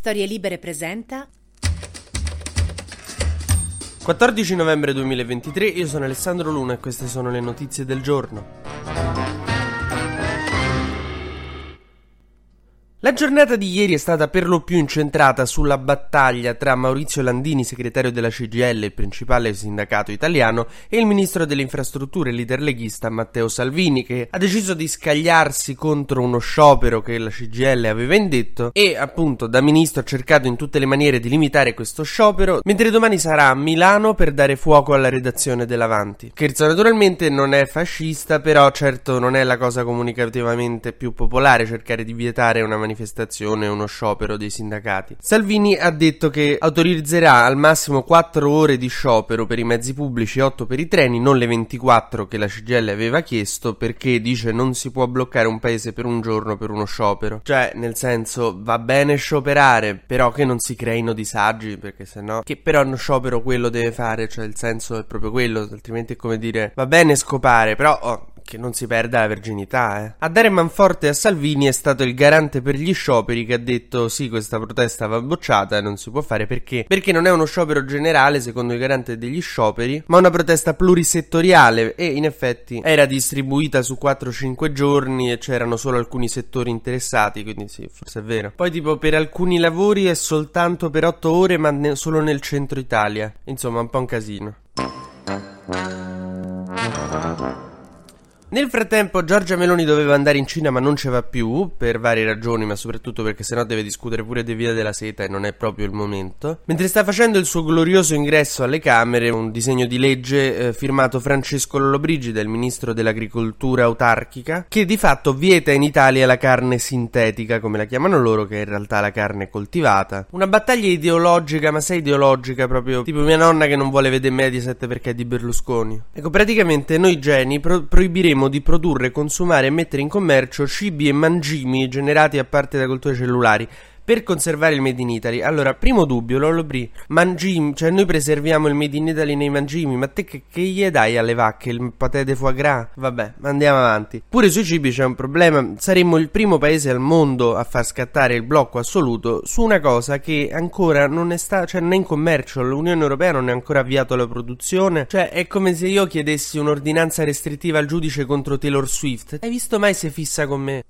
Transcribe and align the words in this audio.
Storie 0.00 0.24
Libere 0.24 0.56
presenta 0.56 1.28
14 4.02 4.54
novembre 4.56 4.94
2023, 4.94 5.66
io 5.66 5.86
sono 5.86 6.06
Alessandro 6.06 6.50
Luna 6.50 6.72
e 6.72 6.78
queste 6.78 7.06
sono 7.06 7.28
le 7.28 7.40
notizie 7.40 7.84
del 7.84 8.00
giorno. 8.00 8.69
La 13.02 13.14
giornata 13.14 13.56
di 13.56 13.70
ieri 13.70 13.94
è 13.94 13.96
stata 13.96 14.28
per 14.28 14.46
lo 14.46 14.60
più 14.60 14.76
incentrata 14.76 15.46
sulla 15.46 15.78
battaglia 15.78 16.52
tra 16.52 16.74
Maurizio 16.74 17.22
Landini, 17.22 17.64
segretario 17.64 18.12
della 18.12 18.28
CGL, 18.28 18.82
il 18.82 18.92
principale 18.92 19.54
sindacato 19.54 20.12
italiano, 20.12 20.66
e 20.86 20.98
il 20.98 21.06
ministro 21.06 21.46
delle 21.46 21.62
infrastrutture, 21.62 22.30
leader 22.30 22.60
leghista 22.60 23.08
Matteo 23.08 23.48
Salvini, 23.48 24.04
che 24.04 24.28
ha 24.30 24.36
deciso 24.36 24.74
di 24.74 24.86
scagliarsi 24.86 25.74
contro 25.74 26.20
uno 26.20 26.40
sciopero 26.40 27.00
che 27.00 27.16
la 27.16 27.30
CGL 27.30 27.86
aveva 27.86 28.14
indetto 28.16 28.70
e 28.74 28.98
appunto 28.98 29.46
da 29.46 29.62
ministro 29.62 30.02
ha 30.02 30.04
cercato 30.04 30.46
in 30.46 30.56
tutte 30.56 30.78
le 30.78 30.84
maniere 30.84 31.20
di 31.20 31.30
limitare 31.30 31.72
questo 31.72 32.02
sciopero, 32.02 32.60
mentre 32.64 32.90
domani 32.90 33.18
sarà 33.18 33.48
a 33.48 33.54
Milano 33.54 34.12
per 34.12 34.30
dare 34.30 34.56
fuoco 34.56 34.92
alla 34.92 35.08
redazione 35.08 35.64
dell'Avanti. 35.64 36.32
Scherzo 36.34 36.66
naturalmente 36.66 37.30
non 37.30 37.54
è 37.54 37.64
fascista, 37.64 38.40
però 38.40 38.70
certo 38.72 39.18
non 39.18 39.36
è 39.36 39.42
la 39.42 39.56
cosa 39.56 39.84
comunicativamente 39.84 40.92
più 40.92 41.14
popolare 41.14 41.64
cercare 41.64 42.04
di 42.04 42.12
vietare 42.12 42.60
una 42.60 42.72
manifestazione 42.72 42.88
manifestazione 42.90 43.68
uno 43.68 43.86
sciopero 43.86 44.36
dei 44.36 44.50
sindacati. 44.50 45.16
Salvini 45.20 45.76
ha 45.76 45.90
detto 45.90 46.28
che 46.28 46.56
autorizzerà 46.58 47.44
al 47.44 47.56
massimo 47.56 48.02
4 48.02 48.50
ore 48.50 48.76
di 48.76 48.88
sciopero 48.88 49.46
per 49.46 49.58
i 49.58 49.64
mezzi 49.64 49.94
pubblici 49.94 50.40
e 50.40 50.42
8 50.42 50.66
per 50.66 50.80
i 50.80 50.88
treni, 50.88 51.20
non 51.20 51.38
le 51.38 51.46
24 51.46 52.26
che 52.26 52.36
la 52.36 52.46
CGL 52.46 52.88
aveva 52.88 53.20
chiesto, 53.20 53.74
perché 53.74 54.20
dice 54.20 54.52
non 54.52 54.74
si 54.74 54.90
può 54.90 55.06
bloccare 55.06 55.46
un 55.46 55.58
paese 55.58 55.92
per 55.92 56.04
un 56.04 56.20
giorno 56.20 56.56
per 56.56 56.70
uno 56.70 56.84
sciopero. 56.84 57.40
Cioè, 57.44 57.72
nel 57.74 57.96
senso, 57.96 58.58
va 58.58 58.78
bene 58.78 59.16
scioperare, 59.16 59.94
però 59.94 60.30
che 60.32 60.44
non 60.44 60.58
si 60.58 60.74
creino 60.74 61.12
disagi, 61.12 61.76
perché 61.78 62.04
sennò... 62.04 62.40
Che 62.42 62.56
però 62.56 62.82
uno 62.82 62.96
sciopero 62.96 63.42
quello 63.42 63.68
deve 63.68 63.92
fare, 63.92 64.28
cioè 64.28 64.44
il 64.44 64.56
senso 64.56 64.98
è 64.98 65.04
proprio 65.04 65.30
quello, 65.30 65.60
altrimenti 65.60 66.14
è 66.14 66.16
come 66.16 66.38
dire 66.38 66.72
va 66.74 66.86
bene 66.86 67.14
scopare, 67.14 67.76
però 67.76 67.98
oh, 68.02 68.29
che 68.50 68.58
non 68.58 68.72
si 68.72 68.88
perda 68.88 69.20
la 69.20 69.28
verginità, 69.28 70.04
eh. 70.04 70.14
A 70.18 70.28
dare 70.28 70.48
manforte 70.48 71.06
a 71.06 71.12
Salvini 71.12 71.66
è 71.66 71.70
stato 71.70 72.02
il 72.02 72.14
garante 72.14 72.60
per 72.60 72.74
gli 72.74 72.92
scioperi 72.92 73.46
che 73.46 73.54
ha 73.54 73.58
detto 73.58 74.08
sì, 74.08 74.28
questa 74.28 74.58
protesta 74.58 75.06
va 75.06 75.20
bocciata 75.20 75.76
e 75.76 75.80
non 75.80 75.96
si 75.96 76.10
può 76.10 76.20
fare 76.20 76.48
perché? 76.48 76.84
Perché 76.88 77.12
non 77.12 77.26
è 77.26 77.30
uno 77.30 77.44
sciopero 77.44 77.84
generale, 77.84 78.40
secondo 78.40 78.72
il 78.72 78.80
garante 78.80 79.16
degli 79.16 79.40
scioperi, 79.40 80.02
ma 80.06 80.18
una 80.18 80.30
protesta 80.30 80.74
plurisettoriale 80.74 81.94
e 81.94 82.06
in 82.06 82.24
effetti 82.24 82.80
era 82.82 83.06
distribuita 83.06 83.82
su 83.82 83.96
4-5 84.02 84.72
giorni 84.72 85.30
e 85.30 85.38
c'erano 85.38 85.76
solo 85.76 85.98
alcuni 85.98 86.26
settori 86.26 86.70
interessati, 86.70 87.44
quindi 87.44 87.68
sì, 87.68 87.88
forse 87.88 88.18
è 88.18 88.22
vero. 88.22 88.52
Poi 88.56 88.72
tipo 88.72 88.96
per 88.96 89.14
alcuni 89.14 89.58
lavori 89.58 90.06
è 90.06 90.14
soltanto 90.14 90.90
per 90.90 91.04
8 91.04 91.30
ore, 91.30 91.56
ma 91.56 91.70
ne- 91.70 91.94
solo 91.94 92.20
nel 92.20 92.40
centro 92.40 92.80
Italia. 92.80 93.32
Insomma, 93.44 93.78
un 93.78 93.90
po' 93.90 93.98
un 94.00 94.06
casino. 94.06 94.56
Nel 98.52 98.68
frattempo 98.68 99.22
Giorgia 99.22 99.54
Meloni 99.54 99.84
doveva 99.84 100.14
andare 100.14 100.36
in 100.36 100.44
Cina 100.44 100.70
ma 100.70 100.80
non 100.80 100.96
ce 100.96 101.08
va 101.08 101.22
più, 101.22 101.70
per 101.76 102.00
varie 102.00 102.24
ragioni, 102.24 102.64
ma 102.64 102.74
soprattutto 102.74 103.22
perché 103.22 103.44
sennò 103.44 103.62
deve 103.62 103.84
discutere 103.84 104.24
pure 104.24 104.42
di 104.42 104.54
via 104.54 104.72
della 104.72 104.92
seta 104.92 105.22
e 105.22 105.28
non 105.28 105.44
è 105.44 105.52
proprio 105.52 105.86
il 105.86 105.92
momento. 105.92 106.58
Mentre 106.64 106.88
sta 106.88 107.04
facendo 107.04 107.38
il 107.38 107.44
suo 107.44 107.62
glorioso 107.62 108.14
ingresso 108.14 108.64
alle 108.64 108.80
Camere, 108.80 109.28
un 109.28 109.52
disegno 109.52 109.86
di 109.86 110.00
legge 110.00 110.56
eh, 110.56 110.72
firmato 110.72 111.20
Francesco 111.20 111.78
Lollobrigida, 111.78 112.40
il 112.40 112.48
ministro 112.48 112.92
dell'agricoltura 112.92 113.84
autarchica, 113.84 114.66
che 114.68 114.84
di 114.84 114.96
fatto 114.96 115.32
vieta 115.32 115.70
in 115.70 115.84
Italia 115.84 116.26
la 116.26 116.36
carne 116.36 116.78
sintetica, 116.78 117.60
come 117.60 117.78
la 117.78 117.84
chiamano 117.84 118.18
loro, 118.18 118.46
che 118.46 118.56
è 118.56 118.64
in 118.64 118.68
realtà 118.68 118.98
la 119.00 119.12
carne 119.12 119.48
coltivata. 119.48 120.26
Una 120.30 120.48
battaglia 120.48 120.88
ideologica, 120.88 121.70
ma 121.70 121.80
sei 121.80 121.98
ideologica 121.98 122.66
proprio, 122.66 123.04
tipo 123.04 123.20
mia 123.20 123.36
nonna 123.36 123.66
che 123.66 123.76
non 123.76 123.90
vuole 123.90 124.10
vedere 124.10 124.34
Mediaset 124.34 124.88
perché 124.88 125.10
è 125.10 125.14
di 125.14 125.24
Berlusconi. 125.24 126.02
Ecco, 126.12 126.30
praticamente 126.30 126.98
noi 126.98 127.20
geni 127.20 127.60
pro- 127.60 127.84
proibiremo 127.84 128.38
di 128.48 128.60
produrre, 128.60 129.10
consumare 129.10 129.66
e 129.66 129.70
mettere 129.70 130.02
in 130.02 130.08
commercio 130.08 130.66
cibi 130.66 131.08
e 131.08 131.12
mangimi 131.12 131.88
generati 131.88 132.38
a 132.38 132.44
parte 132.44 132.78
da 132.78 132.86
colture 132.86 133.14
cellulari 133.14 133.68
per 134.10 134.24
conservare 134.24 134.74
il 134.74 134.80
Made 134.80 135.00
in 135.00 135.08
Italy. 135.08 135.40
Allora, 135.40 135.74
primo 135.74 136.04
dubbio, 136.04 136.40
Lolo 136.40 136.64
Bri, 136.64 136.90
mangimi, 137.10 137.76
cioè 137.76 137.90
noi 137.90 138.06
preserviamo 138.06 138.66
il 138.66 138.74
Made 138.74 138.96
in 138.96 139.06
Italy 139.06 139.36
nei 139.36 139.50
mangimi, 139.50 139.96
ma 139.96 140.08
te 140.08 140.24
che, 140.24 140.42
che 140.50 140.62
gli 140.62 140.84
dai 140.90 141.16
alle 141.16 141.34
vacche? 141.34 141.70
Il 141.70 141.92
patè 141.96 142.24
de 142.24 142.34
foie 142.34 142.54
gras? 142.54 142.88
Vabbè, 142.96 143.34
andiamo 143.42 143.78
avanti. 143.78 144.20
Pure 144.28 144.50
sui 144.50 144.64
cibi 144.64 144.90
c'è 144.90 145.04
un 145.04 145.14
problema, 145.14 145.74
saremmo 145.76 146.16
il 146.16 146.28
primo 146.28 146.58
paese 146.58 146.90
al 146.90 146.98
mondo 146.98 147.54
a 147.54 147.62
far 147.62 147.86
scattare 147.86 148.34
il 148.34 148.42
blocco 148.42 148.80
assoluto 148.80 149.42
su 149.44 149.62
una 149.62 149.78
cosa 149.78 150.18
che 150.18 150.50
ancora 150.52 151.06
non 151.06 151.30
è 151.30 151.36
sta, 151.36 151.64
cioè 151.64 151.80
non 151.80 151.92
è 151.92 151.94
in 151.94 152.02
commercio, 152.02 152.62
l'Unione 152.62 153.00
Europea 153.00 153.30
non 153.30 153.48
è 153.48 153.52
ancora 153.52 153.78
avviato 153.78 154.16
la 154.16 154.26
produzione, 154.26 155.06
cioè 155.08 155.28
è 155.28 155.46
come 155.46 155.72
se 155.76 155.86
io 155.86 156.08
chiedessi 156.08 156.58
un'ordinanza 156.58 157.22
restrittiva 157.22 157.78
al 157.78 157.86
giudice 157.86 158.24
contro 158.24 158.58
Taylor 158.58 158.88
Swift. 158.88 159.38
Hai 159.40 159.50
visto 159.50 159.78
mai 159.78 159.94
se 159.94 160.10
fissa 160.10 160.48
con 160.48 160.60
me? 160.62 160.82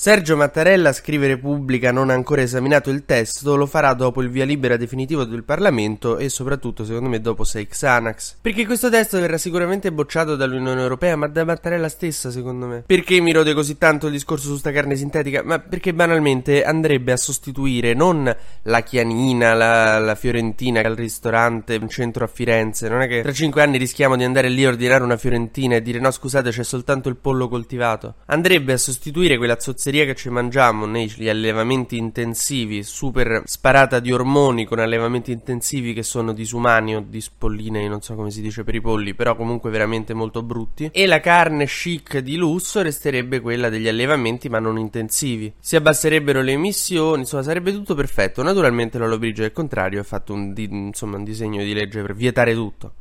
Sergio 0.00 0.34
Mattarella, 0.34 0.94
scrive 0.94 1.26
Repubblica, 1.26 1.92
non 1.92 2.08
ha 2.08 2.14
ancora 2.14 2.40
esaminato 2.40 2.88
il 2.88 3.04
testo, 3.04 3.54
lo 3.54 3.66
farà 3.66 3.92
dopo 3.92 4.22
il 4.22 4.30
via 4.30 4.46
libera 4.46 4.78
definitivo 4.78 5.24
del 5.24 5.44
Parlamento 5.44 6.16
e 6.16 6.30
soprattutto, 6.30 6.86
secondo 6.86 7.10
me, 7.10 7.20
dopo 7.20 7.44
6 7.44 7.66
Xanax. 7.66 8.36
Perché 8.40 8.64
questo 8.64 8.88
testo 8.88 9.20
verrà 9.20 9.36
sicuramente 9.36 9.92
bocciato 9.92 10.36
dall'Unione 10.36 10.80
Europea, 10.80 11.16
ma 11.16 11.26
da 11.26 11.44
Mattarella 11.44 11.90
stessa, 11.90 12.30
secondo 12.30 12.64
me. 12.64 12.82
Perché 12.86 13.20
mi 13.20 13.30
rode 13.30 13.52
così 13.52 13.76
tanto 13.76 14.06
il 14.06 14.12
discorso 14.12 14.46
su 14.46 14.56
sta 14.56 14.72
carne 14.72 14.96
sintetica? 14.96 15.42
Ma 15.44 15.58
perché 15.58 15.92
banalmente 15.92 16.64
andrebbe 16.64 17.12
a 17.12 17.18
sostituire 17.18 17.92
non 17.92 18.34
la 18.62 18.80
chianina, 18.80 19.52
la, 19.52 19.98
la 19.98 20.14
fiorentina 20.14 20.80
al 20.80 20.94
ristorante 20.94 21.74
in 21.74 21.90
centro 21.90 22.24
a 22.24 22.26
Firenze. 22.26 22.88
Non 22.88 23.02
è 23.02 23.06
che 23.06 23.20
tra 23.20 23.34
5 23.34 23.60
anni 23.60 23.76
rischiamo 23.76 24.16
di 24.16 24.24
andare 24.24 24.48
lì 24.48 24.64
a 24.64 24.68
ordinare 24.68 25.04
una 25.04 25.18
fiorentina 25.18 25.76
e 25.76 25.82
dire 25.82 26.00
no, 26.00 26.10
scusate, 26.10 26.48
c'è 26.48 26.64
soltanto 26.64 27.10
il 27.10 27.16
pollo 27.16 27.48
coltivato. 27.48 28.14
Andrebbe 28.24 28.72
a 28.72 28.78
sostituire 28.78 29.36
quella 29.36 29.56
zozzeria 29.90 30.04
che 30.04 30.14
ci 30.14 30.30
mangiamo 30.30 30.86
negli 30.86 31.28
allevamenti 31.28 31.96
intensivi, 31.96 32.82
super 32.84 33.42
sparata 33.44 33.98
di 33.98 34.12
ormoni 34.12 34.64
con 34.64 34.78
allevamenti 34.78 35.32
intensivi 35.32 35.92
che 35.92 36.04
sono 36.04 36.32
disumani 36.32 36.94
o 36.96 37.04
di 37.06 37.20
spolline, 37.20 37.88
non 37.88 38.00
so 38.00 38.14
come 38.14 38.30
si 38.30 38.40
dice 38.40 38.62
per 38.62 38.76
i 38.76 38.80
polli, 38.80 39.14
però 39.14 39.34
comunque 39.34 39.70
veramente 39.70 40.14
molto 40.14 40.42
brutti. 40.42 40.88
E 40.92 41.06
la 41.06 41.20
carne 41.20 41.66
chic 41.66 42.18
di 42.18 42.36
lusso 42.36 42.82
resterebbe 42.82 43.40
quella 43.40 43.68
degli 43.68 43.88
allevamenti 43.88 44.48
ma 44.48 44.60
non 44.60 44.78
intensivi. 44.78 45.52
Si 45.58 45.74
abbasserebbero 45.74 46.40
le 46.40 46.52
emissioni, 46.52 47.20
insomma 47.20 47.42
sarebbe 47.42 47.72
tutto 47.72 47.94
perfetto. 47.94 48.42
Naturalmente 48.42 48.98
l'Olobrigio 48.98 49.42
al 49.42 49.52
contrario 49.52 50.00
ha 50.00 50.04
fatto 50.04 50.32
un, 50.32 50.52
di, 50.52 50.68
insomma, 50.70 51.16
un 51.16 51.24
disegno 51.24 51.62
di 51.64 51.74
legge 51.74 52.00
per 52.00 52.14
vietare 52.14 52.54
tutto. 52.54 52.92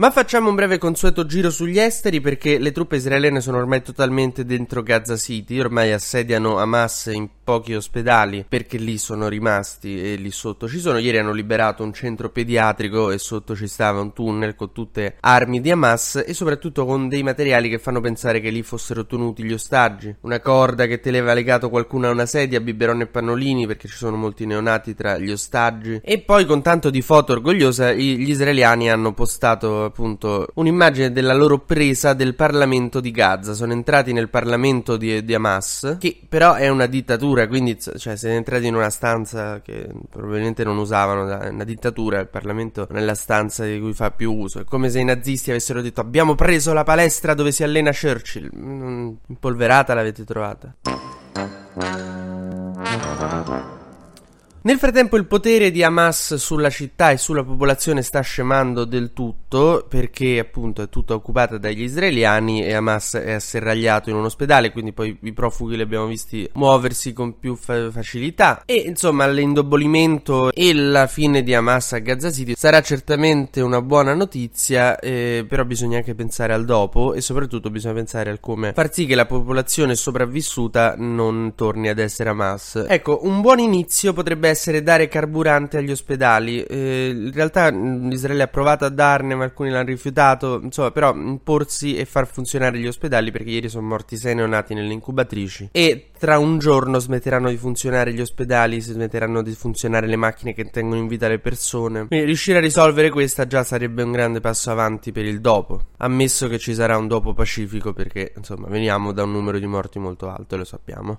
Ma 0.00 0.10
facciamo 0.10 0.48
un 0.48 0.54
breve 0.54 0.78
consueto 0.78 1.26
giro 1.26 1.50
sugli 1.50 1.78
esteri 1.78 2.22
perché 2.22 2.56
le 2.56 2.72
truppe 2.72 2.96
israeliane 2.96 3.42
sono 3.42 3.58
ormai 3.58 3.82
totalmente 3.82 4.46
dentro 4.46 4.82
Gaza 4.82 5.14
City, 5.18 5.60
ormai 5.60 5.92
assediano 5.92 6.56
Hamas 6.56 7.10
in 7.12 7.28
pochi 7.44 7.74
ospedali 7.74 8.46
perché 8.48 8.78
lì 8.78 8.96
sono 8.96 9.28
rimasti 9.28 10.00
e 10.00 10.14
lì 10.14 10.30
sotto 10.30 10.66
ci 10.68 10.78
sono. 10.78 10.96
Ieri 10.96 11.18
hanno 11.18 11.32
liberato 11.32 11.82
un 11.82 11.92
centro 11.92 12.30
pediatrico 12.30 13.10
e 13.10 13.18
sotto 13.18 13.54
ci 13.54 13.66
stava 13.66 14.00
un 14.00 14.14
tunnel 14.14 14.54
con 14.54 14.72
tutte 14.72 15.16
armi 15.20 15.60
di 15.60 15.70
Hamas 15.70 16.22
e 16.26 16.32
soprattutto 16.32 16.86
con 16.86 17.06
dei 17.10 17.22
materiali 17.22 17.68
che 17.68 17.78
fanno 17.78 18.00
pensare 18.00 18.40
che 18.40 18.48
lì 18.48 18.62
fossero 18.62 19.04
tenuti 19.04 19.42
gli 19.42 19.52
ostaggi. 19.52 20.16
Una 20.22 20.40
corda 20.40 20.86
che 20.86 21.00
teneva 21.00 21.34
legato 21.34 21.68
qualcuno 21.68 22.06
a 22.06 22.12
una 22.12 22.24
sedia, 22.24 22.62
biberon 22.62 23.02
e 23.02 23.06
pannolini 23.06 23.66
perché 23.66 23.86
ci 23.86 23.96
sono 23.96 24.16
molti 24.16 24.46
neonati 24.46 24.94
tra 24.94 25.18
gli 25.18 25.30
ostaggi. 25.30 26.00
E 26.02 26.20
poi 26.20 26.46
con 26.46 26.62
tanto 26.62 26.88
di 26.88 27.02
foto 27.02 27.32
orgogliosa 27.32 27.92
gli 27.92 28.30
israeliani 28.30 28.90
hanno 28.90 29.12
postato 29.12 29.88
appunto 29.90 30.48
un'immagine 30.54 31.12
della 31.12 31.34
loro 31.34 31.58
presa 31.58 32.14
del 32.14 32.34
Parlamento 32.34 33.00
di 33.00 33.10
Gaza. 33.10 33.52
Sono 33.52 33.72
entrati 33.72 34.12
nel 34.12 34.28
Parlamento 34.28 34.96
di, 34.96 35.24
di 35.24 35.34
Hamas, 35.34 35.96
che 35.98 36.18
però 36.28 36.54
è 36.54 36.68
una 36.68 36.86
dittatura, 36.86 37.46
quindi 37.46 37.78
cioè, 37.78 38.16
siete 38.16 38.34
entrati 38.34 38.66
in 38.66 38.74
una 38.74 38.90
stanza 38.90 39.60
che 39.60 39.88
probabilmente 40.08 40.64
non 40.64 40.78
usavano, 40.78 41.28
è 41.38 41.48
una 41.48 41.64
dittatura, 41.64 42.20
il 42.20 42.28
Parlamento 42.28 42.86
non 42.88 42.98
è 42.98 43.04
la 43.04 43.14
stanza 43.14 43.64
di 43.64 43.78
cui 43.78 43.92
fa 43.92 44.10
più 44.10 44.32
uso. 44.32 44.60
È 44.60 44.64
come 44.64 44.88
se 44.88 45.00
i 45.00 45.04
nazisti 45.04 45.50
avessero 45.50 45.82
detto 45.82 46.00
abbiamo 46.00 46.34
preso 46.34 46.72
la 46.72 46.84
palestra 46.84 47.34
dove 47.34 47.52
si 47.52 47.62
allena 47.62 47.90
Churchill. 47.90 48.48
Impolverata 49.26 49.94
l'avete 49.94 50.24
trovata. 50.24 50.74
Nel 54.62 54.76
frattempo 54.76 55.16
il 55.16 55.24
potere 55.24 55.70
di 55.70 55.82
Hamas 55.82 56.34
sulla 56.34 56.68
città 56.68 57.12
e 57.12 57.16
sulla 57.16 57.42
popolazione 57.42 58.02
sta 58.02 58.20
scemando 58.20 58.84
del 58.84 59.14
tutto 59.14 59.86
perché 59.88 60.38
appunto 60.38 60.82
è 60.82 60.90
tutta 60.90 61.14
occupata 61.14 61.56
dagli 61.56 61.80
israeliani 61.80 62.62
e 62.62 62.74
Hamas 62.74 63.14
è 63.14 63.32
asserragliato 63.32 64.10
in 64.10 64.16
un 64.16 64.26
ospedale, 64.26 64.70
quindi 64.70 64.92
poi 64.92 65.16
i 65.22 65.32
profughi 65.32 65.76
li 65.76 65.82
abbiamo 65.82 66.04
visti 66.04 66.46
muoversi 66.52 67.14
con 67.14 67.38
più 67.38 67.54
fa- 67.54 67.90
facilità 67.90 68.62
e 68.66 68.74
insomma 68.74 69.26
l'indobolimento 69.26 70.52
e 70.52 70.74
la 70.74 71.06
fine 71.06 71.42
di 71.42 71.54
Hamas 71.54 71.94
a 71.94 71.98
Gaza 72.00 72.30
City 72.30 72.52
sarà 72.54 72.82
certamente 72.82 73.62
una 73.62 73.80
buona 73.80 74.12
notizia, 74.12 74.98
eh, 74.98 75.46
però 75.48 75.64
bisogna 75.64 75.96
anche 75.96 76.14
pensare 76.14 76.52
al 76.52 76.66
dopo 76.66 77.14
e 77.14 77.22
soprattutto 77.22 77.70
bisogna 77.70 77.94
pensare 77.94 78.28
al 78.28 78.40
come 78.40 78.74
far 78.74 78.92
sì 78.92 79.06
che 79.06 79.14
la 79.14 79.24
popolazione 79.24 79.94
sopravvissuta 79.94 80.96
non 80.98 81.54
torni 81.54 81.88
ad 81.88 81.98
essere 81.98 82.28
Hamas. 82.28 82.84
Ecco, 82.86 83.20
un 83.22 83.40
buon 83.40 83.58
inizio 83.58 84.12
potrebbe 84.12 84.48
essere 84.50 84.82
dare 84.82 85.08
carburante 85.08 85.78
agli 85.78 85.90
ospedali. 85.90 86.62
Eh, 86.62 87.08
in 87.14 87.32
realtà 87.32 87.72
Israele 88.10 88.42
ha 88.42 88.48
provato 88.48 88.84
a 88.84 88.88
darne, 88.88 89.34
ma 89.34 89.44
alcuni 89.44 89.70
l'hanno 89.70 89.86
rifiutato. 89.86 90.60
Insomma, 90.62 90.90
però 90.90 91.14
imporsi 91.14 91.96
e 91.96 92.04
far 92.04 92.26
funzionare 92.26 92.78
gli 92.78 92.86
ospedali 92.86 93.30
perché 93.30 93.50
ieri 93.50 93.68
sono 93.68 93.86
morti 93.86 94.16
sei 94.16 94.34
neonati 94.34 94.74
nelle 94.74 94.92
incubatrici. 94.92 95.70
E 95.72 96.10
tra 96.18 96.38
un 96.38 96.58
giorno 96.58 96.98
smetteranno 96.98 97.48
di 97.48 97.56
funzionare 97.56 98.12
gli 98.12 98.20
ospedali, 98.20 98.80
smetteranno 98.80 99.42
di 99.42 99.52
funzionare 99.52 100.06
le 100.06 100.16
macchine 100.16 100.52
che 100.52 100.66
tengono 100.70 101.00
in 101.00 101.06
vita 101.06 101.28
le 101.28 101.38
persone. 101.38 102.06
Quindi 102.06 102.26
riuscire 102.26 102.58
a 102.58 102.60
risolvere 102.60 103.10
questa 103.10 103.46
già 103.46 103.64
sarebbe 103.64 104.02
un 104.02 104.12
grande 104.12 104.40
passo 104.40 104.70
avanti 104.70 105.12
per 105.12 105.24
il 105.24 105.40
dopo. 105.40 105.80
Ammesso 105.98 106.48
che 106.48 106.58
ci 106.58 106.74
sarà 106.74 106.96
un 106.96 107.08
dopo 107.08 107.32
pacifico 107.32 107.92
perché 107.92 108.32
insomma 108.36 108.68
veniamo 108.68 109.12
da 109.12 109.22
un 109.22 109.32
numero 109.32 109.58
di 109.58 109.66
morti 109.66 109.98
molto 109.98 110.28
alto 110.28 110.54
e 110.54 110.58
lo 110.58 110.64
sappiamo. 110.64 111.18